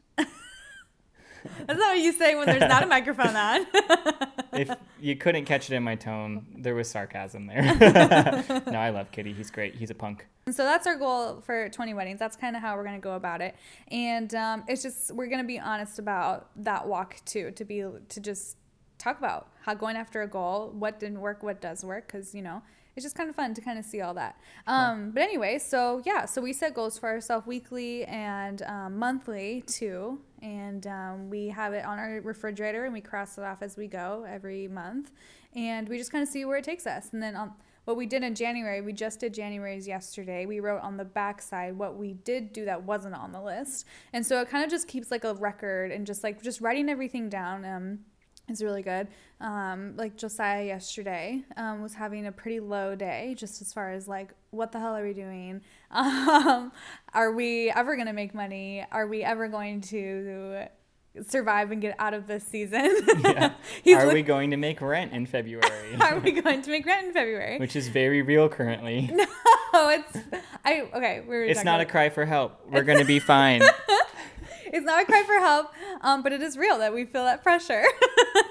That's 1.67 1.79
not 1.79 1.95
what 1.95 1.99
you 1.99 2.13
say 2.13 2.35
when 2.35 2.47
there's 2.47 2.61
not 2.61 2.83
a 2.83 2.87
microphone 2.87 3.37
on. 3.37 3.67
if 4.53 4.71
you 5.01 5.17
couldn't 5.17 5.45
catch 5.45 5.71
it 5.71 5.75
in 5.75 5.83
my 5.83 5.95
tone, 5.95 6.47
there 6.57 6.75
was 6.75 6.89
sarcasm 6.89 7.47
there. 7.47 7.63
no, 8.67 8.79
I 8.79 8.91
love 8.91 9.11
Kitty. 9.11 9.33
He's 9.33 9.51
great. 9.51 9.75
He's 9.75 9.91
a 9.91 9.95
punk. 9.95 10.27
So 10.51 10.65
that's 10.65 10.87
our 10.87 10.97
goal 10.97 11.41
for 11.41 11.69
20 11.69 11.95
weddings. 11.95 12.19
That's 12.19 12.37
kind 12.37 12.57
of 12.57 12.63
how 12.63 12.77
we're 12.77 12.85
going 12.85 12.97
to 12.97 13.01
go 13.01 13.15
about 13.15 13.41
it. 13.41 13.55
And 13.89 14.35
um, 14.35 14.65
it's 14.69 14.83
just, 14.83 15.15
we're 15.15 15.29
going 15.29 15.41
to 15.41 15.47
be 15.47 15.59
honest 15.59 15.99
about 15.99 16.51
that 16.65 16.87
walk 16.87 17.17
too, 17.25 17.53
to 17.53 17.65
be, 17.65 17.85
to 18.09 18.21
just 18.21 18.57
talk 18.99 19.19
about 19.19 19.49
how 19.63 19.75
going 19.75 19.97
after 19.97 20.23
a 20.23 20.29
goal, 20.29 20.73
what 20.77 21.01
didn't 21.01 21.21
work, 21.21 21.43
what 21.43 21.61
does 21.61 21.85
work. 21.85 22.09
Cause 22.09 22.35
you 22.35 22.43
know, 22.43 22.63
it's 22.97 23.05
just 23.05 23.17
kind 23.17 23.31
of 23.31 23.37
fun 23.37 23.55
to 23.55 23.61
kind 23.61 23.79
of 23.79 23.85
see 23.85 24.01
all 24.01 24.15
that. 24.15 24.39
Um, 24.67 25.07
yeah. 25.07 25.11
But 25.15 25.23
anyway, 25.23 25.59
so 25.59 26.03
yeah, 26.05 26.25
so 26.25 26.43
we 26.43 26.53
set 26.53 26.75
goals 26.75 26.99
for 26.99 27.09
ourselves 27.09 27.47
weekly 27.47 28.05
and 28.05 28.63
um, 28.63 28.99
monthly 28.99 29.63
too, 29.67 30.21
and 30.43 30.87
um, 30.87 31.31
we 31.31 31.49
have 31.49 31.73
it 31.73 31.85
on 31.85 31.99
our 31.99 32.21
refrigerator 32.23 32.85
and 32.85 32.93
we 32.93 33.01
cross 33.01 33.39
it 33.39 33.45
off 33.45 33.63
as 33.63 33.77
we 33.77 33.87
go 33.87 34.27
every 34.29 34.69
month, 34.69 35.13
and 35.55 35.89
we 35.89 35.97
just 35.97 36.13
kind 36.13 36.23
of 36.23 36.29
see 36.29 36.45
where 36.45 36.59
it 36.59 36.65
takes 36.65 36.87
us. 36.87 37.09
And 37.13 37.23
then 37.23 37.37
on 37.37 37.53
what 37.85 37.97
we 37.97 38.07
did 38.07 38.23
in 38.23 38.35
January, 38.35 38.81
we 38.81 38.93
just 38.93 39.21
did 39.21 39.35
January's 39.35 39.89
yesterday. 39.89 40.47
We 40.47 40.61
wrote 40.61 40.83
on 40.83 40.97
the 40.97 41.05
back 41.05 41.41
side 41.43 41.77
what 41.77 41.97
we 41.97 42.13
did 42.13 42.53
do 42.53 42.65
that 42.65 42.83
wasn't 42.83 43.15
on 43.15 43.33
the 43.33 43.41
list, 43.41 43.87
and 44.13 44.27
so 44.27 44.41
it 44.41 44.49
kind 44.49 44.65
of 44.65 44.71
just 44.71 44.89
keeps 44.89 45.11
like 45.11 45.25
a 45.25 45.35
record 45.35 45.93
and 45.93 46.07
just 46.07 46.23
like 46.23 46.43
just 46.43 46.61
writing 46.61 46.89
everything 46.89 47.29
down. 47.29 47.65
Um, 47.65 47.99
is 48.49 48.63
really 48.63 48.83
good. 48.83 49.09
Um, 49.41 49.95
like 49.97 50.17
Josiah 50.17 50.65
yesterday 50.65 51.43
um, 51.57 51.83
was 51.83 51.95
having 51.95 52.27
a 52.27 52.33
pretty 52.33 52.61
low 52.61 52.95
day, 52.95 53.35
just 53.37 53.61
as 53.61 53.73
far 53.73 53.93
as 53.93 54.07
like, 54.07 54.31
what 54.51 54.73
the 54.73 54.79
hell 54.79 54.97
are 54.97 55.05
we 55.05 55.15
doing? 55.15 55.61
Um, 55.93 56.73
are 57.13 57.33
we 57.33 57.71
ever 57.71 57.97
going 57.97 58.07
to 58.07 58.15
make 58.15 58.35
money? 58.35 58.83
Are 58.91 59.07
we 59.07 59.23
ever 59.23 59.47
going 59.47 59.83
to 59.83 60.67
survive 61.29 61.71
and 61.71 61.83
get 61.83 61.95
out 61.99 62.15
of 62.15 62.27
this 62.27 62.45
season? 62.45 62.97
yeah. 63.23 63.53
are 63.97 64.13
we 64.13 64.23
going 64.23 64.51
to 64.51 64.57
make 64.57 64.81
rent 64.81 65.13
in 65.13 65.27
February? 65.27 65.95
are 66.01 66.19
we 66.19 66.33
going 66.33 66.63
to 66.63 66.71
make 66.71 66.87
rent 66.87 67.09
in 67.09 67.13
February? 67.13 67.59
Which 67.59 67.77
is 67.77 67.89
very 67.89 68.23
real 68.23 68.49
currently. 68.49 69.11
No, 69.75 69.89
it's 69.89 70.19
I 70.65 70.83
okay. 70.95 71.23
We 71.27 71.51
it's 71.51 71.65
not 71.65 71.81
a 71.81 71.87
cry 71.87 72.11
for 72.11 72.25
help. 72.25 72.61
We're 72.71 72.85
going 72.85 72.99
to 72.99 73.05
be 73.05 73.19
fine. 73.19 73.63
it's 74.67 74.85
not 74.85 75.03
a 75.03 75.05
cry 75.05 75.23
for 75.25 75.39
help, 75.39 75.73
um, 76.03 76.23
but 76.23 76.33
it 76.33 76.43
is 76.43 76.57
real 76.57 76.79
that 76.79 76.93
we 76.93 77.05
feel 77.05 77.25
that 77.25 77.43
pressure. 77.43 77.85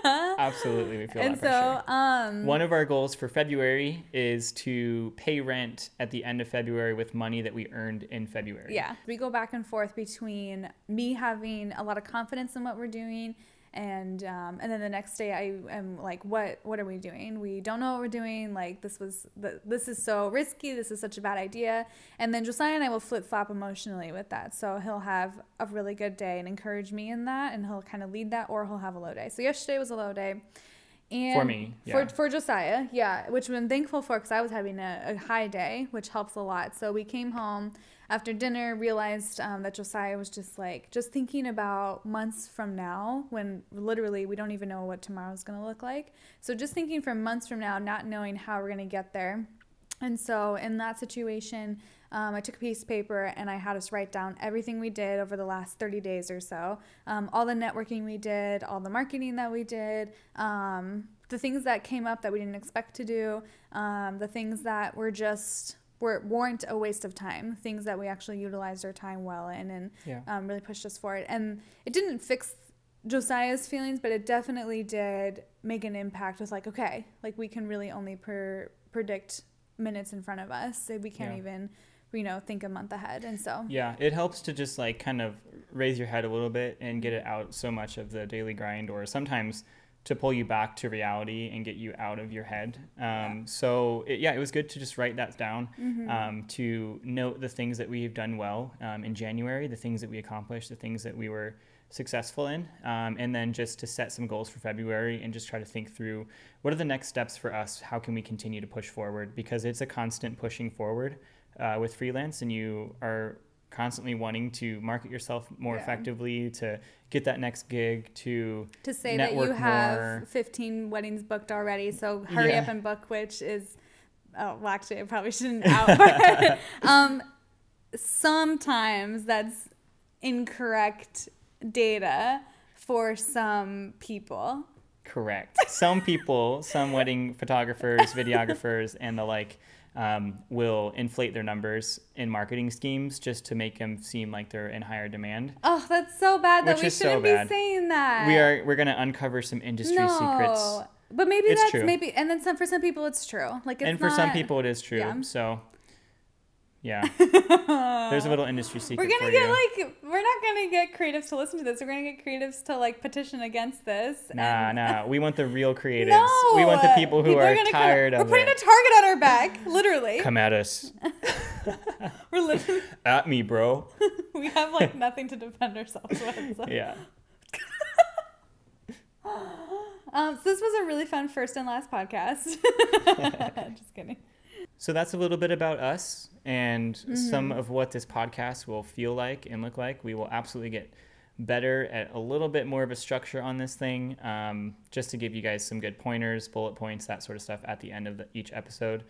Absolutely, 0.03 0.97
we 0.97 1.07
feel 1.07 1.21
and 1.21 1.35
that 1.35 1.39
pressure. 1.39 1.83
so, 1.87 1.93
um, 1.93 2.45
one 2.45 2.61
of 2.61 2.71
our 2.71 2.85
goals 2.85 3.13
for 3.15 3.27
February 3.27 4.03
is 4.13 4.51
to 4.53 5.13
pay 5.15 5.39
rent 5.39 5.89
at 5.99 6.11
the 6.11 6.23
end 6.23 6.41
of 6.41 6.47
February 6.47 6.93
with 6.93 7.13
money 7.13 7.41
that 7.41 7.53
we 7.53 7.67
earned 7.71 8.03
in 8.03 8.27
February. 8.27 8.73
Yeah, 8.73 8.95
we 9.07 9.17
go 9.17 9.29
back 9.29 9.53
and 9.53 9.65
forth 9.65 9.95
between 9.95 10.69
me 10.87 11.13
having 11.13 11.71
a 11.73 11.83
lot 11.83 11.97
of 11.97 12.03
confidence 12.03 12.55
in 12.55 12.63
what 12.63 12.77
we're 12.77 12.87
doing 12.87 13.35
and 13.73 14.23
um, 14.25 14.59
and 14.61 14.71
then 14.71 14.81
the 14.81 14.89
next 14.89 15.17
day 15.17 15.31
I 15.31 15.73
am 15.73 16.01
like, 16.01 16.23
what 16.25 16.59
what 16.63 16.79
are 16.79 16.85
we 16.85 16.97
doing? 16.97 17.39
We 17.39 17.61
don't 17.61 17.79
know 17.79 17.93
what 17.93 18.01
we're 18.01 18.07
doing. 18.09 18.53
Like 18.53 18.81
this 18.81 18.99
was 18.99 19.27
the, 19.37 19.61
this 19.65 19.87
is 19.87 20.03
so 20.03 20.27
risky. 20.27 20.73
This 20.73 20.91
is 20.91 20.99
such 20.99 21.17
a 21.17 21.21
bad 21.21 21.37
idea. 21.37 21.85
And 22.19 22.33
then 22.33 22.43
Josiah 22.43 22.75
and 22.75 22.83
I 22.83 22.89
will 22.89 22.99
flip 22.99 23.25
flop 23.25 23.49
emotionally 23.49 24.11
with 24.11 24.29
that. 24.29 24.53
So 24.53 24.79
he'll 24.79 24.99
have 24.99 25.41
a 25.59 25.65
really 25.67 25.95
good 25.95 26.17
day 26.17 26.39
and 26.39 26.47
encourage 26.47 26.91
me 26.91 27.11
in 27.11 27.25
that, 27.25 27.53
and 27.53 27.65
he'll 27.65 27.81
kind 27.81 28.03
of 28.03 28.11
lead 28.11 28.31
that, 28.31 28.49
or 28.49 28.65
he'll 28.65 28.77
have 28.77 28.95
a 28.95 28.99
low 28.99 29.13
day. 29.13 29.29
So 29.29 29.41
yesterday 29.41 29.79
was 29.79 29.91
a 29.91 29.95
low 29.95 30.11
day. 30.11 30.41
And 31.09 31.39
For 31.39 31.45
me, 31.45 31.75
yeah. 31.83 32.07
for, 32.07 32.15
for 32.15 32.29
Josiah, 32.29 32.87
yeah, 32.93 33.29
which 33.29 33.49
I'm 33.49 33.67
thankful 33.67 34.01
for 34.01 34.17
because 34.17 34.31
I 34.31 34.41
was 34.41 34.49
having 34.49 34.79
a, 34.79 35.03
a 35.07 35.15
high 35.17 35.47
day, 35.47 35.87
which 35.91 36.07
helps 36.07 36.35
a 36.35 36.41
lot. 36.41 36.73
So 36.73 36.93
we 36.93 37.03
came 37.03 37.31
home 37.31 37.73
after 38.11 38.33
dinner, 38.33 38.75
realized 38.75 39.39
um, 39.39 39.63
that 39.63 39.73
Josiah 39.73 40.17
was 40.17 40.29
just 40.29 40.59
like, 40.59 40.91
just 40.91 41.13
thinking 41.13 41.47
about 41.47 42.05
months 42.05 42.45
from 42.45 42.75
now 42.75 43.23
when 43.29 43.63
literally 43.71 44.25
we 44.25 44.35
don't 44.35 44.51
even 44.51 44.67
know 44.67 44.83
what 44.83 45.01
tomorrow's 45.01 45.45
going 45.45 45.57
to 45.57 45.65
look 45.65 45.81
like. 45.81 46.13
So 46.41 46.53
just 46.53 46.73
thinking 46.73 47.01
from 47.01 47.23
months 47.23 47.47
from 47.47 47.59
now, 47.59 47.79
not 47.79 48.05
knowing 48.05 48.35
how 48.35 48.59
we're 48.59 48.67
going 48.67 48.79
to 48.79 48.83
get 48.83 49.13
there. 49.13 49.47
And 50.01 50.19
so 50.19 50.55
in 50.55 50.77
that 50.77 50.99
situation, 50.99 51.81
um, 52.11 52.35
I 52.35 52.41
took 52.41 52.57
a 52.57 52.59
piece 52.59 52.81
of 52.81 52.89
paper 52.89 53.33
and 53.37 53.49
I 53.49 53.55
had 53.55 53.77
us 53.77 53.93
write 53.93 54.11
down 54.11 54.35
everything 54.41 54.81
we 54.81 54.89
did 54.89 55.21
over 55.21 55.37
the 55.37 55.45
last 55.45 55.79
30 55.79 56.01
days 56.01 56.29
or 56.29 56.41
so, 56.41 56.79
um, 57.07 57.29
all 57.31 57.45
the 57.45 57.53
networking 57.53 58.03
we 58.03 58.17
did, 58.17 58.65
all 58.65 58.81
the 58.81 58.89
marketing 58.89 59.37
that 59.37 59.49
we 59.49 59.63
did, 59.63 60.11
um, 60.35 61.05
the 61.29 61.37
things 61.37 61.63
that 61.63 61.85
came 61.85 62.05
up 62.05 62.21
that 62.23 62.33
we 62.33 62.39
didn't 62.39 62.55
expect 62.55 62.93
to 62.97 63.05
do, 63.05 63.41
um, 63.71 64.17
the 64.19 64.27
things 64.27 64.63
that 64.63 64.97
were 64.97 65.11
just 65.11 65.77
were 66.01 66.19
weren't 66.27 66.65
a 66.67 66.77
waste 66.77 67.05
of 67.05 67.15
time, 67.15 67.55
things 67.55 67.85
that 67.85 67.97
we 67.97 68.07
actually 68.07 68.39
utilized 68.39 68.83
our 68.83 68.91
time 68.91 69.23
well 69.23 69.47
in 69.47 69.69
and 69.71 69.91
Yeah. 70.05 70.21
um, 70.27 70.47
really 70.47 70.59
pushed 70.59 70.85
us 70.85 70.97
forward. 70.97 71.25
And 71.29 71.61
it 71.85 71.93
didn't 71.93 72.19
fix 72.19 72.55
Josiah's 73.07 73.67
feelings, 73.67 73.99
but 73.99 74.11
it 74.11 74.25
definitely 74.25 74.83
did 74.83 75.43
make 75.63 75.85
an 75.85 75.95
impact 75.95 76.39
with 76.39 76.51
like, 76.51 76.67
okay, 76.67 77.05
like 77.23 77.37
we 77.37 77.47
can 77.47 77.67
really 77.67 77.89
only 77.91 78.15
per- 78.15 78.69
predict 78.91 79.41
minutes 79.77 80.11
in 80.11 80.21
front 80.21 80.41
of 80.41 80.51
us. 80.51 80.77
So 80.81 80.97
we 80.97 81.09
can't 81.09 81.31
Yeah. 81.33 81.37
even, 81.37 81.69
you 82.13 82.23
know, 82.23 82.39
think 82.45 82.63
a 82.63 82.69
month 82.69 82.91
ahead. 82.91 83.23
And 83.23 83.39
so, 83.39 83.65
Yeah, 83.69 83.95
it 83.99 84.13
helps 84.13 84.41
to 84.41 84.53
just 84.53 84.77
like 84.77 84.99
kind 84.99 85.21
of 85.21 85.35
raise 85.71 85.97
your 85.97 86.07
head 86.07 86.25
a 86.25 86.29
little 86.29 86.49
bit 86.49 86.77
and 86.81 87.01
get 87.01 87.13
it 87.13 87.25
out 87.25 87.53
so 87.53 87.71
much 87.71 87.97
of 87.97 88.11
the 88.11 88.25
daily 88.27 88.53
grind, 88.53 88.89
or 88.89 89.05
sometimes 89.05 89.63
to 90.03 90.15
pull 90.15 90.33
you 90.33 90.43
back 90.43 90.75
to 90.77 90.89
reality 90.89 91.51
and 91.53 91.63
get 91.63 91.75
you 91.75 91.93
out 91.99 92.17
of 92.17 92.31
your 92.31 92.43
head. 92.43 92.77
Um, 92.99 93.45
So 93.45 94.03
it, 94.07 94.19
yeah, 94.19 94.33
it 94.33 94.39
was 94.39 94.51
good 94.51 94.67
to 94.69 94.79
just 94.79 94.97
write 94.97 95.15
that 95.17 95.37
down, 95.37 95.69
um, 96.09 96.45
to 96.49 96.99
note 97.03 97.39
the 97.39 97.49
things 97.49 97.77
that 97.77 97.87
we've 97.87 98.13
done 98.13 98.35
well 98.37 98.73
um, 98.81 99.03
in 99.03 99.13
January, 99.13 99.67
the 99.67 99.75
things 99.75 100.01
that 100.01 100.09
we 100.09 100.17
accomplished, 100.17 100.69
the 100.69 100.75
things 100.75 101.03
that 101.03 101.15
we 101.15 101.29
were 101.29 101.55
successful 101.89 102.47
in, 102.47 102.67
um, 102.83 103.15
and 103.19 103.35
then 103.35 103.53
just 103.53 103.77
to 103.79 103.85
set 103.85 104.11
some 104.11 104.25
goals 104.25 104.49
for 104.49 104.59
February 104.59 105.21
and 105.21 105.33
just 105.33 105.47
try 105.47 105.59
to 105.59 105.65
think 105.65 105.93
through 105.95 106.25
what 106.61 106.73
are 106.73 106.77
the 106.77 106.85
next 106.85 107.07
steps 107.09 107.37
for 107.37 107.53
us. 107.53 107.79
How 107.81 107.99
can 107.99 108.13
we 108.13 108.21
continue 108.21 108.61
to 108.61 108.67
push 108.67 108.87
forward? 108.87 109.35
Because 109.35 109.65
it's 109.65 109.81
a 109.81 109.85
constant 109.85 110.37
pushing 110.37 110.71
forward 110.71 111.17
uh, 111.59 111.77
with 111.79 111.93
freelance, 111.93 112.41
and 112.41 112.51
you 112.51 112.95
are 113.01 113.37
constantly 113.71 114.13
wanting 114.13 114.51
to 114.51 114.79
market 114.81 115.09
yourself 115.09 115.47
more 115.57 115.75
Yeah. 115.75 115.81
effectively, 115.81 116.49
to 116.51 116.79
get 117.09 117.23
that 117.25 117.39
next 117.39 117.63
gig, 117.69 118.13
to 118.15 118.67
to 118.83 118.93
say 118.93 119.17
that 119.17 119.33
you 119.33 119.51
have 119.51 119.99
more. 119.99 120.23
15 120.27 120.89
weddings 120.91 121.23
booked 121.23 121.51
already, 121.51 121.91
so 121.91 122.19
hurry 122.29 122.49
Yeah. 122.51 122.61
up 122.61 122.67
and 122.67 122.83
book, 122.83 123.09
which 123.09 123.41
is, 123.41 123.77
oh, 124.37 124.57
well, 124.61 124.67
actually, 124.67 124.99
I 124.99 125.03
probably 125.03 125.31
shouldn't 125.31 125.65
out, 125.65 125.97
but 125.97 126.59
um, 126.83 127.23
sometimes 127.95 129.25
that's 129.25 129.69
incorrect 130.21 131.29
data 131.71 132.41
for 132.75 133.15
some 133.15 133.93
people. 133.99 134.63
correct. 135.03 135.57
Some 135.67 135.99
people, 136.01 136.61
some 136.63 136.91
wedding 136.93 137.33
photographers, 137.33 138.13
videographers, 138.13 138.95
and 138.99 139.17
the 139.17 139.23
like. 139.25 139.59
Um, 139.93 140.35
will 140.49 140.93
inflate 140.95 141.33
their 141.33 141.43
numbers 141.43 141.99
in 142.15 142.29
marketing 142.29 142.71
schemes 142.71 143.19
just 143.19 143.43
to 143.47 143.55
make 143.55 143.77
them 143.77 144.01
seem 144.01 144.31
like 144.31 144.49
they're 144.49 144.69
in 144.69 144.81
higher 144.81 145.09
demand. 145.09 145.53
Oh, 145.65 145.85
that's 145.89 146.17
so 146.17 146.37
bad 146.39 146.65
that 146.65 146.81
we 146.81 146.89
shouldn't 146.89 147.23
bad. 147.23 147.49
be 147.49 147.53
saying 147.53 147.89
that. 147.89 148.25
we 148.25 148.37
are 148.37 148.63
we're 148.65 148.77
gonna 148.77 148.95
uncover 148.97 149.41
some 149.41 149.61
industry 149.61 149.97
secrets 150.07 150.79
But 151.11 151.27
maybe 151.27 151.47
It's 151.47 151.59
that's 151.61 151.71
true. 151.71 151.83
maybe, 151.83 152.13
and 152.13 152.29
then 152.29 152.41
some 152.41 152.55
for 152.55 152.65
some 152.65 152.79
people 152.79 153.05
it's 153.05 153.25
true. 153.25 153.49
Like 153.65 153.81
it's 153.81 153.89
and 153.89 153.99
for 153.99 154.09
some 154.09 154.31
people 154.31 154.59
it 154.61 154.65
is 154.65 154.81
true 154.81 154.99
yeah. 154.99 155.19
so 155.23 155.59
yeah 156.83 157.07
there's 158.09 158.25
a 158.25 158.29
little 158.29 158.45
industry 158.45 158.79
secret 158.87 159.05
We're 159.07 159.19
gonna 159.19 159.31
get 159.31 159.43
you 159.43 159.49
like 159.85 159.95
we're 160.03 160.21
not 160.21 160.41
gonna 160.43 160.69
get 160.71 160.97
creatives 160.97 161.29
to 161.29 161.35
listen 161.35 161.59
to 161.59 161.63
this. 161.65 161.79
We're 161.79 161.87
gonna 161.87 162.01
get 162.11 162.25
creatives 162.25 162.63
to 162.65 162.75
like 162.77 163.01
petition 163.01 163.41
against 163.41 163.85
this. 163.85 164.17
nah 164.33 164.71
nah 164.71 165.05
we 165.13 165.19
want 165.19 165.35
the 165.35 165.45
real 165.47 165.75
creatives 165.75 166.09
No, 166.09 166.27
we 166.55 166.65
want 166.65 166.81
the 166.81 166.91
people 166.95 167.23
who 167.23 167.37
are, 167.37 167.53
gonna 167.55 167.71
come- 167.71 167.81
tired 167.81 168.13
We're 168.13 168.21
of 168.21 168.27
putting 168.29 168.47
it 168.47 168.59
a 168.61 168.65
target 168.65 168.91
on 168.97 169.03
our 169.05 169.15
back, 169.17 169.59
literally. 169.67 170.19
come 170.21 170.37
at 170.37 170.53
us 170.53 170.91
We're 172.31 172.41
literally 172.41 172.81
at 173.05 173.27
me 173.27 173.43
bro 173.43 173.87
we 174.33 174.49
have 174.49 174.73
like 174.73 174.95
nothing 174.95 175.27
to 175.29 175.35
defend 175.35 175.77
ourselves 175.77 176.19
with. 176.19 176.57
so. 176.57 176.65
yeah 176.67 176.95
Um, 180.13 180.35
so 180.35 180.41
this 180.43 180.59
was 180.59 180.81
a 180.81 180.85
really 180.85 181.05
fun 181.05 181.29
first 181.29 181.55
and 181.55 181.65
last 181.65 181.89
podcast. 181.89 182.57
Just 183.77 183.93
kidding. 183.95 184.17
So 184.81 184.91
that's 184.93 185.13
a 185.13 185.17
little 185.17 185.37
bit 185.37 185.51
about 185.51 185.77
us 185.79 186.29
and 186.43 186.95
Mm-hmm. 186.95 187.15
some 187.15 187.51
of 187.51 187.69
what 187.69 187.91
this 187.91 188.03
podcast 188.03 188.65
will 188.65 188.81
feel 188.81 189.13
like 189.13 189.45
and 189.51 189.61
look 189.61 189.77
like. 189.77 190.03
We 190.03 190.15
will 190.15 190.27
absolutely 190.31 190.71
get 190.71 190.91
better 191.37 191.85
at 191.91 192.13
a 192.15 192.19
little 192.19 192.49
bit 192.49 192.65
more 192.65 192.81
of 192.81 192.89
a 192.89 192.95
structure 192.95 193.41
on 193.43 193.59
this 193.59 193.75
thing 193.75 194.15
um, 194.23 194.75
just 194.89 195.11
to 195.11 195.17
give 195.17 195.35
you 195.35 195.41
guys 195.43 195.63
some 195.63 195.79
good 195.79 195.99
pointers 195.99 196.47
bullet 196.47 196.73
points 196.75 197.05
that 197.05 197.21
sort 197.21 197.35
of 197.35 197.43
stuff 197.43 197.59
at 197.65 197.79
the 197.79 197.91
end 197.91 198.07
of 198.07 198.17
the, 198.17 198.25
each 198.33 198.51
episode. 198.53 199.03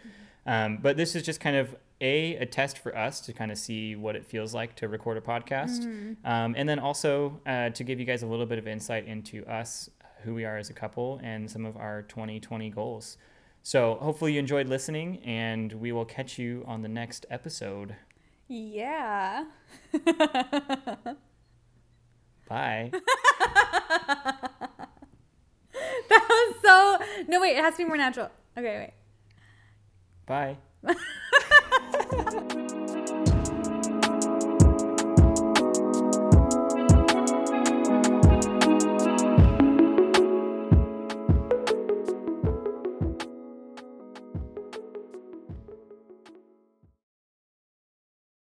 Um, 0.45 0.77
but 0.81 0.97
this 0.97 1.15
is 1.15 1.23
just 1.23 1.39
kind 1.39 1.55
of 1.55 1.73
a 2.01 2.35
a 2.35 2.45
test 2.45 2.77
for 2.79 2.91
us 2.97 3.21
to 3.21 3.31
kind 3.31 3.49
of 3.51 3.57
see 3.57 3.95
what 3.95 4.15
it 4.17 4.25
feels 4.25 4.53
like 4.53 4.75
to 4.77 4.89
record 4.89 5.15
a 5.17 5.21
podcast. 5.21 5.85
Um, 6.25 6.53
and 6.57 6.67
then 6.67 6.79
also 6.79 7.39
uh, 7.45 7.69
to 7.69 7.83
give 7.85 7.97
you 7.99 8.05
guys 8.05 8.23
a 8.23 8.27
little 8.27 8.45
bit 8.45 8.59
of 8.59 8.67
insight 8.67 9.05
into 9.07 9.45
us 9.45 9.89
who 10.23 10.33
we 10.33 10.43
are 10.43 10.57
as 10.57 10.69
a 10.69 10.73
couple 10.73 11.19
and 11.23 11.49
some 11.49 11.65
of 11.65 11.77
our 11.77 12.01
2020 12.03 12.69
goals 12.71 13.17
so 13.63 13.95
hopefully 14.01 14.33
you 14.33 14.39
enjoyed 14.39 14.67
listening, 14.67 15.19
and 15.23 15.71
we 15.73 15.91
will 15.91 16.05
catch 16.05 16.39
you 16.39 16.63
on 16.67 16.81
the 16.81 16.87
next 16.87 17.25
episode. 17.29 17.95
Yeah. 18.47 19.45
Bye. 22.49 22.91
that 22.91 23.07
was 26.09 26.55
so. 26.61 26.97
No, 27.27 27.39
wait, 27.39 27.55
it 27.57 27.63
has 27.63 27.75
to 27.75 27.83
be 27.83 27.85
more 27.85 27.97
natural. 27.97 28.29
Okay, 28.57 28.91
wait. 28.91 28.93
Bye. 30.25 30.57